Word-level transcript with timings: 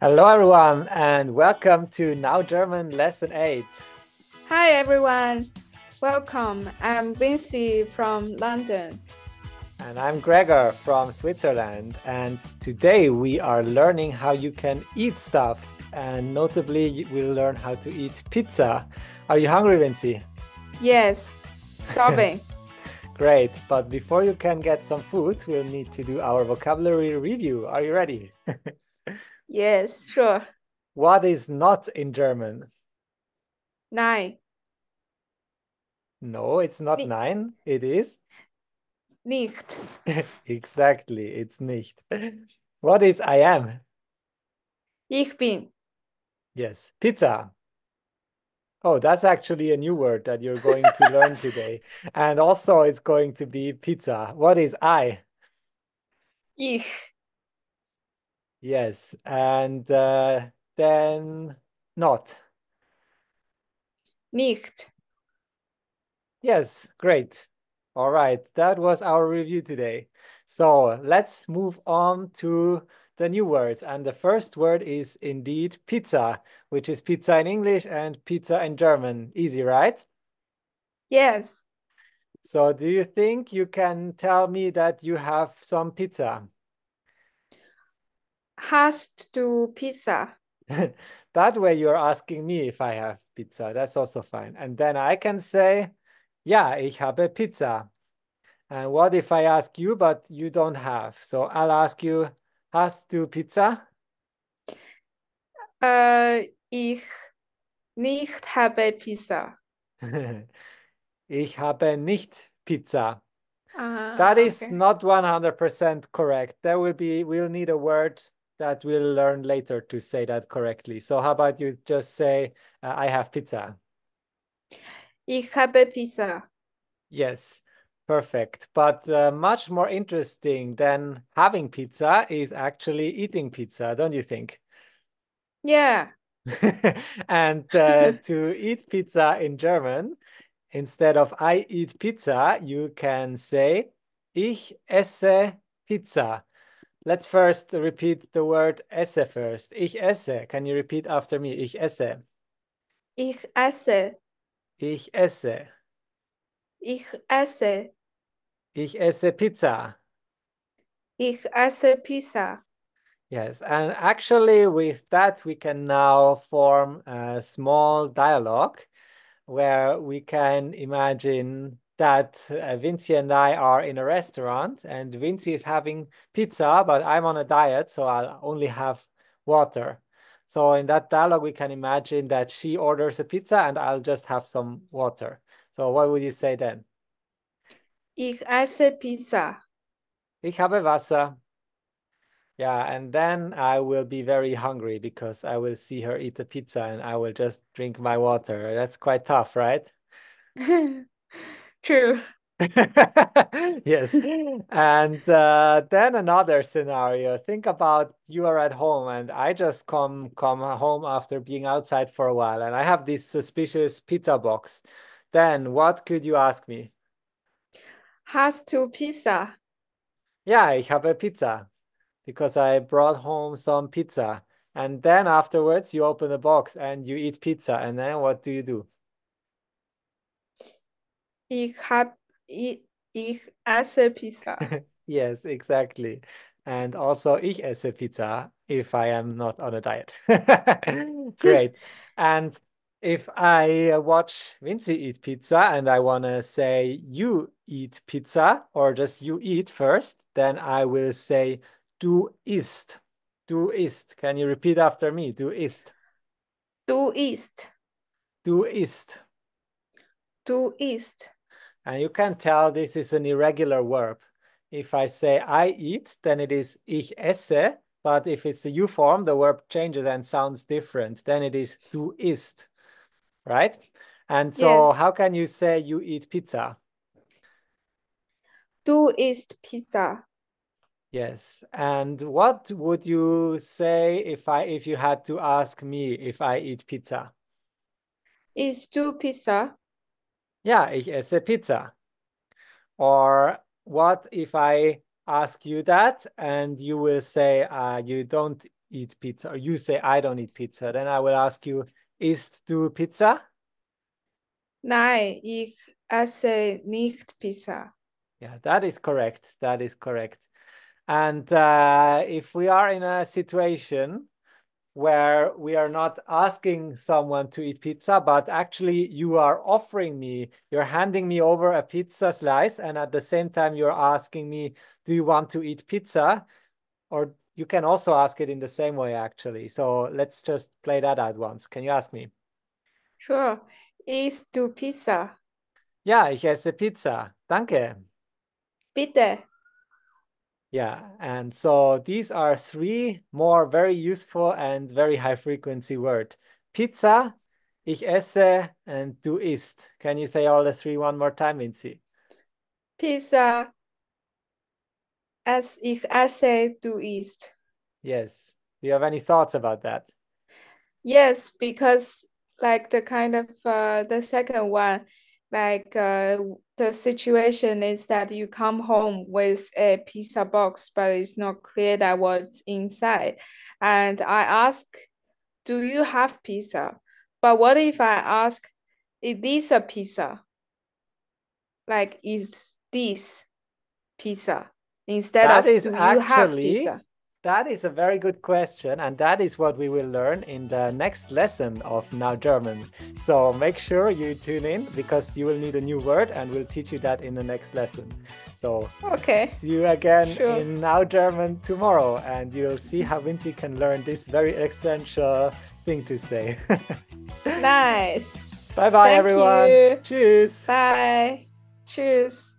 Hello, 0.00 0.28
everyone, 0.28 0.86
and 0.92 1.34
welcome 1.34 1.88
to 1.88 2.14
Now 2.14 2.40
German 2.40 2.90
Lesson 2.90 3.32
8. 3.32 3.64
Hi, 4.48 4.70
everyone. 4.70 5.50
Welcome. 6.00 6.70
I'm 6.80 7.16
Vinci 7.16 7.82
from 7.82 8.36
London. 8.36 9.00
And 9.80 9.98
I'm 9.98 10.20
Gregor 10.20 10.70
from 10.84 11.10
Switzerland. 11.10 11.98
And 12.04 12.38
today 12.60 13.10
we 13.10 13.40
are 13.40 13.64
learning 13.64 14.12
how 14.12 14.30
you 14.30 14.52
can 14.52 14.84
eat 14.94 15.18
stuff. 15.18 15.66
And 15.92 16.32
notably, 16.32 17.04
we'll 17.10 17.34
learn 17.34 17.56
how 17.56 17.74
to 17.74 17.92
eat 17.92 18.22
pizza. 18.30 18.86
Are 19.28 19.38
you 19.38 19.48
hungry, 19.48 19.78
Vinci? 19.78 20.22
Yes, 20.80 21.34
starving. 21.80 22.40
Great. 23.14 23.50
But 23.68 23.88
before 23.88 24.22
you 24.22 24.34
can 24.34 24.60
get 24.60 24.86
some 24.86 25.00
food, 25.00 25.42
we'll 25.48 25.64
need 25.64 25.90
to 25.94 26.04
do 26.04 26.20
our 26.20 26.44
vocabulary 26.44 27.16
review. 27.16 27.66
Are 27.66 27.82
you 27.82 27.92
ready? 27.92 28.30
yes, 29.48 30.08
sure. 30.08 30.46
What 30.94 31.24
is 31.24 31.48
not 31.48 31.88
in 31.88 32.12
German? 32.12 32.70
Nine. 33.90 34.38
No, 36.20 36.58
it's 36.58 36.80
not 36.80 36.98
Ni- 36.98 37.06
nine. 37.06 37.52
It 37.64 37.84
is. 37.84 38.18
Nicht. 39.24 39.78
exactly. 40.46 41.26
It's 41.28 41.60
nicht. 41.60 42.02
What 42.80 43.02
is 43.02 43.20
I 43.20 43.36
am? 43.36 43.80
Ich 45.08 45.36
bin. 45.38 45.68
Yes. 46.54 46.90
Pizza. 47.00 47.50
Oh, 48.82 48.98
that's 48.98 49.24
actually 49.24 49.72
a 49.72 49.76
new 49.76 49.94
word 49.94 50.24
that 50.26 50.42
you're 50.42 50.60
going 50.60 50.84
to 50.84 51.08
learn 51.10 51.36
today. 51.40 51.80
And 52.14 52.38
also, 52.38 52.80
it's 52.82 53.00
going 53.00 53.34
to 53.34 53.46
be 53.46 53.72
pizza. 53.72 54.32
What 54.34 54.58
is 54.58 54.74
I? 54.80 55.20
Ich. 56.56 56.86
Yes. 58.60 59.14
And 59.24 59.90
uh, 59.90 60.46
then 60.76 61.56
not. 61.96 62.36
Nicht. 64.32 64.90
Yes. 66.42 66.88
Great. 66.98 67.48
All 67.94 68.10
right. 68.10 68.40
That 68.54 68.78
was 68.78 69.02
our 69.02 69.26
review 69.26 69.62
today. 69.62 70.08
So 70.46 71.00
let's 71.02 71.44
move 71.48 71.78
on 71.86 72.30
to 72.38 72.82
the 73.16 73.28
new 73.28 73.44
words. 73.44 73.82
And 73.82 74.04
the 74.04 74.12
first 74.12 74.56
word 74.56 74.82
is 74.82 75.16
indeed 75.20 75.76
pizza, 75.86 76.40
which 76.70 76.88
is 76.88 77.00
pizza 77.00 77.38
in 77.38 77.46
English 77.46 77.86
and 77.86 78.24
pizza 78.24 78.64
in 78.64 78.76
German. 78.76 79.32
Easy, 79.34 79.62
right? 79.62 80.02
Yes. 81.10 81.64
So 82.44 82.72
do 82.72 82.88
you 82.88 83.04
think 83.04 83.52
you 83.52 83.66
can 83.66 84.14
tell 84.16 84.46
me 84.48 84.70
that 84.70 85.02
you 85.02 85.16
have 85.16 85.54
some 85.60 85.90
pizza? 85.90 86.48
Hast 88.58 89.32
to 89.32 89.72
Pizza? 89.74 90.36
That 91.34 91.60
way 91.60 91.74
you're 91.74 91.96
asking 91.96 92.46
me 92.46 92.68
if 92.68 92.80
I 92.80 92.94
have 92.94 93.18
pizza. 93.36 93.70
That's 93.72 93.96
also 93.96 94.22
fine. 94.22 94.56
And 94.58 94.76
then 94.76 94.96
I 94.96 95.16
can 95.16 95.38
say, 95.40 95.90
ja, 96.44 96.74
ich 96.74 96.98
habe 96.98 97.28
Pizza. 97.28 97.88
And 98.70 98.90
what 98.90 99.14
if 99.14 99.30
I 99.30 99.44
ask 99.44 99.78
you, 99.78 99.94
but 99.94 100.24
you 100.28 100.50
don't 100.50 100.74
have? 100.74 101.16
So 101.22 101.44
I'll 101.44 101.70
ask 101.70 102.02
you, 102.02 102.28
hast 102.72 103.08
du 103.08 103.26
Pizza? 103.26 103.86
Äh, 105.80 106.48
ich 106.70 107.02
nicht 107.94 108.56
habe 108.56 108.92
Pizza. 108.92 109.58
Ich 111.30 111.58
habe 111.58 111.98
nicht 111.98 112.50
Pizza. 112.64 113.22
Ah, 113.76 114.16
That 114.16 114.38
is 114.38 114.62
okay. 114.62 114.72
not 114.72 115.02
100% 115.02 116.10
correct. 116.10 116.56
There 116.62 116.80
will 116.80 116.94
be, 116.94 117.22
we'll 117.22 117.50
need 117.50 117.68
a 117.68 117.76
word 117.76 118.22
that 118.58 118.84
we'll 118.84 119.14
learn 119.14 119.42
later 119.42 119.80
to 119.80 120.00
say 120.00 120.24
that 120.26 120.48
correctly. 120.48 121.00
So 121.00 121.20
how 121.20 121.32
about 121.32 121.60
you 121.60 121.78
just 121.84 122.14
say, 122.14 122.52
uh, 122.82 122.94
I 122.96 123.08
have 123.08 123.32
pizza? 123.32 123.76
Ich 125.26 125.50
habe 125.54 125.86
Pizza. 125.92 126.42
Yes, 127.10 127.60
perfect. 128.06 128.68
But 128.74 129.08
uh, 129.10 129.30
much 129.30 129.70
more 129.70 129.88
interesting 129.88 130.74
than 130.74 131.22
having 131.36 131.68
pizza 131.68 132.26
is 132.30 132.52
actually 132.52 133.10
eating 133.10 133.50
pizza, 133.50 133.94
don't 133.96 134.14
you 134.14 134.22
think? 134.22 134.58
Yeah. 135.62 136.08
And 137.28 137.64
uh, 137.76 138.12
to 138.24 138.56
eat 138.56 138.88
pizza 138.88 139.38
in 139.38 139.58
German, 139.58 140.16
instead 140.72 141.16
of 141.16 141.34
I 141.38 141.66
eat 141.68 141.98
pizza, 141.98 142.58
you 142.62 142.92
can 142.96 143.36
say 143.36 143.90
Ich 144.34 144.72
esse 144.88 145.52
Pizza. 145.86 146.44
Let's 147.04 147.26
first 147.26 147.72
repeat 147.72 148.32
the 148.32 148.44
word 148.44 148.82
esse 148.90 149.24
first. 149.24 149.72
Ich 149.74 149.94
esse. 149.94 150.46
Can 150.48 150.66
you 150.66 150.74
repeat 150.74 151.06
after 151.06 151.38
me? 151.38 151.52
Ich 151.52 151.74
esse. 151.74 152.22
Ich 153.16 153.46
esse. 153.56 154.16
Ich 154.78 155.08
esse. 155.14 155.68
Ich 156.80 157.06
esse. 157.30 157.90
Ich 158.74 159.00
esse 159.00 159.32
Pizza. 159.32 159.96
Ich 161.18 161.44
esse 161.54 161.96
Pizza. 161.96 162.62
Yes, 163.30 163.60
and 163.60 163.92
actually 163.92 164.66
with 164.66 165.04
that 165.10 165.44
we 165.44 165.54
can 165.54 165.86
now 165.86 166.36
form 166.48 167.02
a 167.06 167.42
small 167.42 168.08
dialogue 168.08 168.80
where 169.44 169.98
we 170.00 170.20
can 170.20 170.72
imagine 170.72 171.78
that 171.98 172.40
uh, 172.50 172.76
Vinci 172.76 173.14
and 173.14 173.32
I 173.32 173.54
are 173.54 173.82
in 173.82 173.98
a 173.98 174.04
restaurant 174.04 174.80
and 174.84 175.14
Vinci 175.14 175.52
is 175.52 175.62
having 175.62 176.06
pizza, 176.32 176.82
but 176.86 177.02
I'm 177.02 177.24
on 177.24 177.36
a 177.36 177.44
diet, 177.44 177.90
so 177.90 178.04
I'll 178.04 178.38
only 178.42 178.68
have 178.68 179.04
water. 179.44 180.00
So 180.46 180.72
in 180.74 180.86
that 180.86 181.10
dialogue, 181.10 181.42
we 181.42 181.52
can 181.52 181.70
imagine 181.70 182.28
that 182.28 182.50
she 182.50 182.76
orders 182.76 183.20
a 183.20 183.24
pizza 183.24 183.58
and 183.58 183.78
I'll 183.78 184.00
just 184.00 184.26
have 184.26 184.46
some 184.46 184.82
water. 184.90 185.40
So 185.72 185.90
what 185.90 186.10
would 186.10 186.22
you 186.22 186.30
say 186.30 186.56
then? 186.56 186.84
Ich 188.16 188.42
esse 188.46 188.92
Pizza. 188.98 189.58
Ich 190.42 190.56
habe 190.56 190.82
Wasser. 190.82 191.36
Yeah, 192.56 192.92
and 192.92 193.12
then 193.12 193.54
I 193.54 193.78
will 193.80 194.04
be 194.04 194.22
very 194.22 194.54
hungry 194.54 194.98
because 194.98 195.44
I 195.44 195.58
will 195.58 195.76
see 195.76 196.00
her 196.00 196.18
eat 196.18 196.34
the 196.34 196.44
pizza 196.44 196.82
and 196.82 197.00
I 197.00 197.16
will 197.16 197.32
just 197.32 197.60
drink 197.74 198.00
my 198.00 198.18
water. 198.18 198.74
That's 198.74 198.96
quite 198.96 199.24
tough, 199.24 199.54
right? 199.54 199.86
True. 201.82 202.20
Yes. 203.84 204.14
And 204.70 205.28
uh, 205.28 205.82
then 205.90 206.14
another 206.16 206.62
scenario. 206.62 207.38
Think 207.38 207.66
about 207.66 208.14
you 208.26 208.46
are 208.46 208.58
at 208.58 208.72
home 208.72 209.08
and 209.08 209.30
I 209.30 209.52
just 209.52 209.86
come 209.86 210.30
come 210.36 210.60
home 210.60 211.04
after 211.04 211.40
being 211.40 211.66
outside 211.66 212.10
for 212.10 212.26
a 212.26 212.34
while 212.34 212.62
and 212.62 212.74
I 212.74 212.82
have 212.82 213.06
this 213.06 213.26
suspicious 213.26 214.00
pizza 214.00 214.38
box. 214.38 214.82
Then 215.32 215.72
what 215.72 216.04
could 216.04 216.24
you 216.24 216.36
ask 216.36 216.66
me? 216.68 216.92
Hast 218.24 218.66
du 218.66 218.88
Pizza? 218.88 219.56
Yeah, 220.44 220.64
I 220.64 220.80
have 220.82 221.04
a 221.04 221.14
Pizza 221.14 221.68
because 222.26 222.56
I 222.56 222.78
brought 222.80 223.16
home 223.16 223.56
some 223.56 223.88
pizza. 223.88 224.42
And 224.74 225.02
then 225.02 225.26
afterwards 225.26 225.94
you 225.94 226.04
open 226.04 226.28
the 226.30 226.38
box 226.38 226.76
and 226.76 227.06
you 227.06 227.16
eat 227.16 227.40
pizza. 227.40 227.76
And 227.76 227.98
then 227.98 228.20
what 228.20 228.42
do 228.42 228.52
you 228.52 228.62
do? 228.62 228.86
Ich 231.48 231.76
hab, 231.88 232.16
ich, 232.46 232.82
ich 233.12 233.40
esse 233.64 234.10
Pizza. 234.10 234.58
Yes, 235.06 235.46
exactly. 235.46 236.20
And 236.66 236.94
also, 236.94 237.36
ich 237.36 237.64
esse 237.64 237.92
Pizza 237.92 238.52
if 238.68 238.94
I 238.94 239.08
am 239.08 239.36
not 239.36 239.58
on 239.58 239.72
a 239.72 239.80
diet. 239.80 240.12
Great. 241.38 241.74
And 242.18 242.54
if 243.00 243.28
I 243.34 243.96
watch 243.96 244.56
Vinci 244.60 244.94
eat 245.06 245.22
pizza 245.22 245.58
and 245.58 245.88
I 245.88 246.00
want 246.00 246.24
to 246.24 246.42
say 246.42 247.00
you 247.06 247.50
eat 247.66 248.00
pizza 248.06 248.64
or 248.74 248.92
just 248.92 249.22
you 249.22 249.38
eat 249.40 249.70
first, 249.70 250.20
then 250.34 250.58
I 250.58 250.84
will 250.84 251.12
say 251.12 251.60
du 252.00 252.28
isst. 252.44 252.98
Du 253.46 253.70
isst. 253.70 254.16
Can 254.16 254.36
you 254.36 254.46
repeat 254.46 254.78
after 254.78 255.10
me? 255.10 255.32
Du 255.32 255.50
isst. 255.50 255.92
Du 256.86 257.12
isst. 257.14 257.68
Du 258.44 258.64
isst. 258.64 259.18
Du 260.44 260.74
isst. 260.78 261.30
And 261.88 262.02
you 262.02 262.10
can 262.10 262.34
tell 262.34 262.70
this 262.70 262.96
is 262.96 263.14
an 263.14 263.24
irregular 263.24 263.82
verb. 263.82 264.18
If 264.70 264.92
I 264.92 265.06
say 265.06 265.38
I 265.38 265.68
eat, 265.68 266.16
then 266.22 266.38
it 266.38 266.52
is 266.52 266.78
ich 266.86 267.14
esse. 267.16 267.78
But 268.04 268.26
if 268.26 268.44
it's 268.44 268.66
a 268.66 268.70
U 268.70 268.86
form, 268.86 269.24
the 269.24 269.34
verb 269.34 269.62
changes 269.70 270.06
and 270.06 270.26
sounds 270.26 270.64
different. 270.64 271.24
Then 271.24 271.42
it 271.42 271.54
is 271.54 271.78
du 271.90 272.14
isst, 272.18 272.68
right? 273.46 273.74
And 274.28 274.54
so 274.54 274.66
Yes. 274.66 274.96
how 274.98 275.12
can 275.12 275.32
you 275.32 275.46
say 275.46 275.78
you 275.78 276.02
eat 276.02 276.28
pizza? 276.28 276.76
Du 278.84 279.10
isst 279.18 279.56
Pizza. 279.62 280.24
Yes. 281.10 281.64
And 281.72 282.20
what 282.20 282.70
would 282.70 283.06
you 283.06 283.58
say 283.58 284.18
if 284.18 284.46
I 284.46 284.64
if 284.64 284.86
you 284.86 284.96
had 284.96 285.24
to 285.24 285.40
ask 285.40 285.82
me 285.82 286.12
if 286.12 286.42
I 286.42 286.58
eat 286.58 286.86
pizza? 286.86 287.32
Is 288.54 288.86
du 288.88 289.14
Pizza? 289.14 289.74
Ja, 290.68 290.90
ich 290.92 291.08
esse 291.08 291.40
Pizza. 291.40 291.94
Or 292.98 293.58
what 293.84 294.26
if 294.30 294.54
I 294.54 295.00
ask 295.26 295.64
you 295.64 295.82
that 295.84 296.26
and 296.36 296.78
you 296.78 296.98
will 296.98 297.22
say 297.22 297.62
uh, 297.62 298.02
you 298.04 298.24
don't 298.24 298.62
eat 298.90 299.18
pizza, 299.18 299.52
or 299.52 299.56
you 299.56 299.78
say 299.78 299.98
I 299.98 300.20
don't 300.20 300.38
eat 300.38 300.52
pizza, 300.52 300.92
then 300.92 301.08
I 301.08 301.20
will 301.20 301.34
ask 301.34 301.64
you, 301.64 301.86
isst 302.20 302.66
du 302.66 302.90
Pizza? 302.90 303.40
Nein, 304.82 305.40
ich 305.42 305.74
esse 306.10 306.82
nicht 306.84 307.38
Pizza. 307.40 307.94
Yeah, 308.38 308.58
that 308.60 308.84
is 308.84 308.98
correct. 308.98 309.54
That 309.62 309.80
is 309.80 309.94
correct. 309.94 310.46
And 311.06 311.50
uh, 311.50 312.24
if 312.28 312.54
we 312.54 312.68
are 312.68 312.90
in 312.90 313.02
a 313.02 313.24
situation 313.24 314.28
where 314.98 315.52
we 315.56 315.76
are 315.76 315.88
not 315.88 316.18
asking 316.28 316.96
someone 316.96 317.48
to 317.48 317.62
eat 317.62 317.80
pizza, 317.80 318.20
but 318.20 318.48
actually 318.48 319.06
you 319.06 319.38
are 319.38 319.62
offering 319.64 320.18
me, 320.18 320.50
you're 320.72 320.82
handing 320.82 321.28
me 321.28 321.40
over 321.40 321.74
a 321.74 321.82
pizza 321.84 322.32
slice, 322.32 322.80
and 322.80 322.98
at 322.98 323.12
the 323.12 323.20
same 323.20 323.48
time 323.48 323.76
you're 323.76 323.92
asking 323.92 324.50
me, 324.50 324.74
do 325.06 325.14
you 325.14 325.22
want 325.22 325.50
to 325.50 325.62
eat 325.62 325.86
pizza? 325.86 326.44
Or 327.10 327.32
you 327.54 327.64
can 327.64 327.84
also 327.84 328.12
ask 328.12 328.40
it 328.40 328.50
in 328.50 328.58
the 328.58 328.66
same 328.66 328.96
way, 328.96 329.14
actually. 329.14 329.68
So 329.68 330.10
let's 330.12 330.42
just 330.42 330.68
play 330.82 330.98
that 330.98 331.20
out 331.20 331.36
once. 331.38 331.68
Can 331.68 331.84
you 331.84 331.90
ask 331.90 332.12
me? 332.12 332.32
Sure. 333.18 333.60
Isst 334.04 334.46
du 334.52 334.70
Pizza? 334.70 335.38
Ja, 336.04 336.28
ich 336.28 336.44
esse 336.44 336.72
Pizza. 336.72 337.32
Danke. 337.48 337.94
Bitte. 338.96 339.44
Yeah, 340.70 341.00
and 341.18 341.54
so 341.54 342.02
these 342.04 342.30
are 342.30 342.56
three 342.56 343.22
more 343.32 343.66
very 343.66 343.94
useful 343.94 344.52
and 344.52 344.90
very 344.90 345.16
high 345.16 345.36
frequency 345.36 345.96
word. 345.96 346.36
Pizza, 346.74 347.34
ich 347.86 348.02
esse, 348.02 348.68
and 348.86 349.20
du 349.22 349.38
isst. 349.38 349.88
Can 349.98 350.18
you 350.18 350.26
say 350.26 350.46
all 350.46 350.64
the 350.64 350.74
three 350.74 350.98
one 350.98 351.16
more 351.16 351.30
time, 351.30 351.58
Vinci? 351.58 352.00
Pizza. 352.98 353.72
Es 355.46 355.78
ich 355.82 356.04
esse, 356.10 356.76
du 356.82 356.98
isst. 356.98 357.50
Yes. 358.02 358.54
Do 358.82 358.88
you 358.88 358.92
have 358.92 359.02
any 359.02 359.20
thoughts 359.20 359.54
about 359.54 359.82
that? 359.82 360.10
Yes, 361.02 361.50
because 361.58 362.26
like 362.60 362.90
the 362.90 363.00
kind 363.00 363.34
of 363.34 363.48
uh, 363.64 364.04
the 364.04 364.20
second 364.20 364.68
one, 364.68 365.06
like 365.50 365.96
uh, 365.96 366.38
the 366.76 366.92
situation 366.92 367.82
is 367.82 368.06
that 368.06 368.30
you 368.30 368.46
come 368.46 368.80
home 368.80 369.24
with 369.28 369.68
a 369.76 369.98
pizza 370.06 370.44
box, 370.44 370.90
but 370.94 371.10
it's 371.12 371.38
not 371.38 371.62
clear 371.62 371.96
that 371.96 372.18
what's 372.18 372.62
inside. 372.66 373.38
And 373.80 374.20
I 374.20 374.42
ask, 374.42 374.84
do 375.64 375.82
you 375.82 376.04
have 376.04 376.42
pizza? 376.42 376.96
But 377.40 377.58
what 377.58 377.76
if 377.76 378.00
I 378.00 378.14
ask, 378.14 378.66
is 379.22 379.40
this 379.40 379.70
a 379.70 379.80
pizza? 379.80 380.42
Like, 381.86 382.20
is 382.22 382.74
this 382.92 383.44
pizza? 384.18 384.70
Instead 385.06 385.48
That 385.48 385.60
of 385.60 385.66
is 385.66 385.84
do 385.84 385.90
you 385.90 386.20
have 386.20 386.50
pizza? 386.54 387.00
That 387.48 387.66
is 387.66 387.84
a 387.84 387.88
very 387.88 388.18
good 388.18 388.42
question, 388.42 389.00
and 389.00 389.16
that 389.16 389.40
is 389.40 389.58
what 389.58 389.78
we 389.78 389.88
will 389.88 390.06
learn 390.06 390.42
in 390.42 390.68
the 390.68 390.90
next 390.92 391.30
lesson 391.30 391.80
of 391.82 392.04
Now 392.12 392.36
German. 392.36 392.84
So 393.16 393.54
make 393.54 393.78
sure 393.78 394.10
you 394.10 394.34
tune 394.34 394.66
in 394.66 394.84
because 394.94 395.34
you 395.34 395.46
will 395.46 395.56
need 395.56 395.74
a 395.74 395.80
new 395.80 395.98
word, 395.98 396.30
and 396.30 396.50
we'll 396.52 396.66
teach 396.66 396.92
you 396.92 396.98
that 397.00 397.22
in 397.24 397.34
the 397.34 397.42
next 397.42 397.74
lesson. 397.74 398.12
So 398.54 398.90
Okay. 399.02 399.46
see 399.48 399.70
you 399.70 399.86
again 399.86 400.34
Sure. 400.36 400.56
in 400.60 400.78
Now 400.78 401.04
German 401.04 401.58
tomorrow, 401.60 402.18
and 402.18 402.52
you'll 402.52 402.76
see 402.90 403.00
how 403.00 403.18
Vinci 403.20 403.52
can 403.54 403.78
learn 403.78 404.04
this 404.04 404.26
very 404.28 404.52
essential 404.52 405.50
thing 405.86 406.04
to 406.04 406.18
say. 406.18 406.58
Nice. 407.46 408.60
bye 408.76 408.90
bye, 408.90 409.08
Thank 409.08 409.18
everyone. 409.24 409.68
you. 409.70 409.96
Tschüss. 410.04 410.66
Bye. 410.66 411.46
Cheers. 411.86 412.57